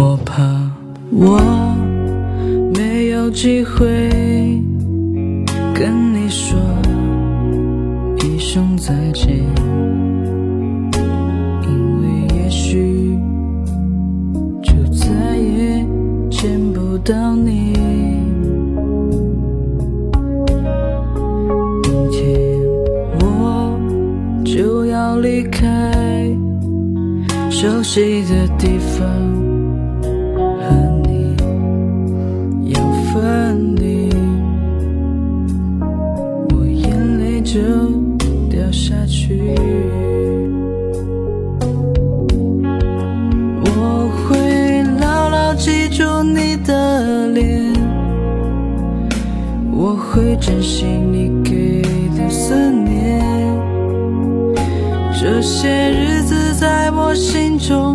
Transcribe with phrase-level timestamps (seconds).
[0.00, 0.44] 我怕
[1.10, 1.40] 我
[2.72, 3.88] 没有机会
[5.74, 6.56] 跟你说
[8.22, 9.28] 一声再见
[11.64, 13.18] 因为也许
[14.62, 15.84] 就再也
[16.30, 17.72] 见不到你。
[21.82, 22.60] 明天
[23.18, 23.76] 我
[24.44, 25.92] 就要离开
[27.50, 29.47] 熟悉的地方。
[49.88, 51.80] 我会珍惜你给
[52.14, 53.18] 的思念。
[55.18, 57.87] 这些日子在我心中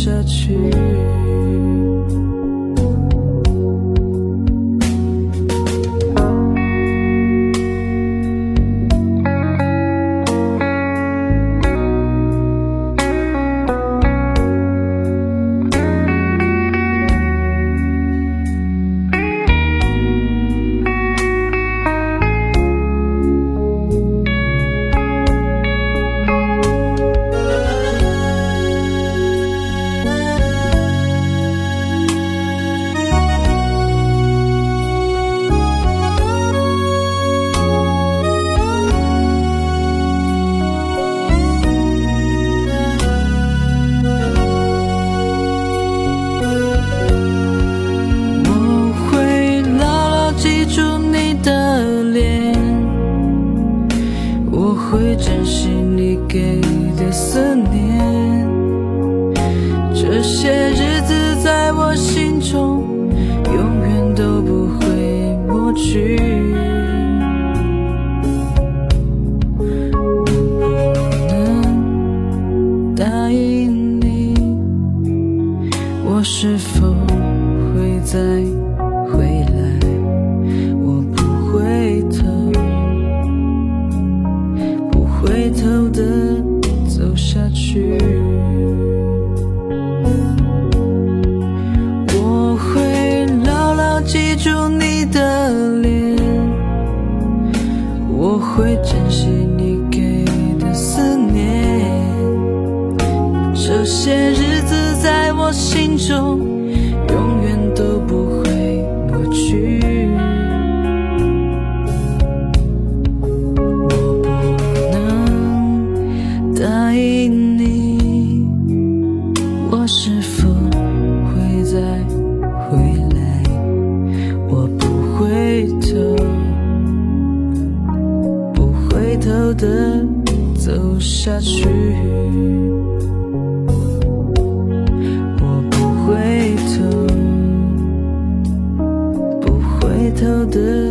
[0.00, 0.99] 下去。
[73.00, 74.34] 答应你。
[76.04, 76.92] 我是否
[77.72, 78.18] 会再
[79.10, 79.24] 回
[79.54, 79.58] 来？
[80.82, 82.20] 我不回头，
[84.90, 86.44] 不回头的
[86.86, 87.96] 走下去。
[92.12, 96.18] 我会牢牢记住你的脸，
[98.14, 99.26] 我会珍惜
[105.50, 106.38] 我心中
[107.08, 108.44] 永远都不会
[109.08, 109.80] 抹去。
[113.82, 113.88] 我
[114.22, 114.30] 不
[114.92, 118.46] 能答应你
[119.72, 120.48] 我是否
[121.34, 121.80] 会再
[122.68, 122.78] 回
[123.16, 123.42] 来？
[124.48, 124.86] 我不
[125.18, 125.90] 回头
[128.54, 130.06] 不回头的
[130.54, 130.70] 走
[131.00, 131.66] 下去。
[140.50, 140.89] de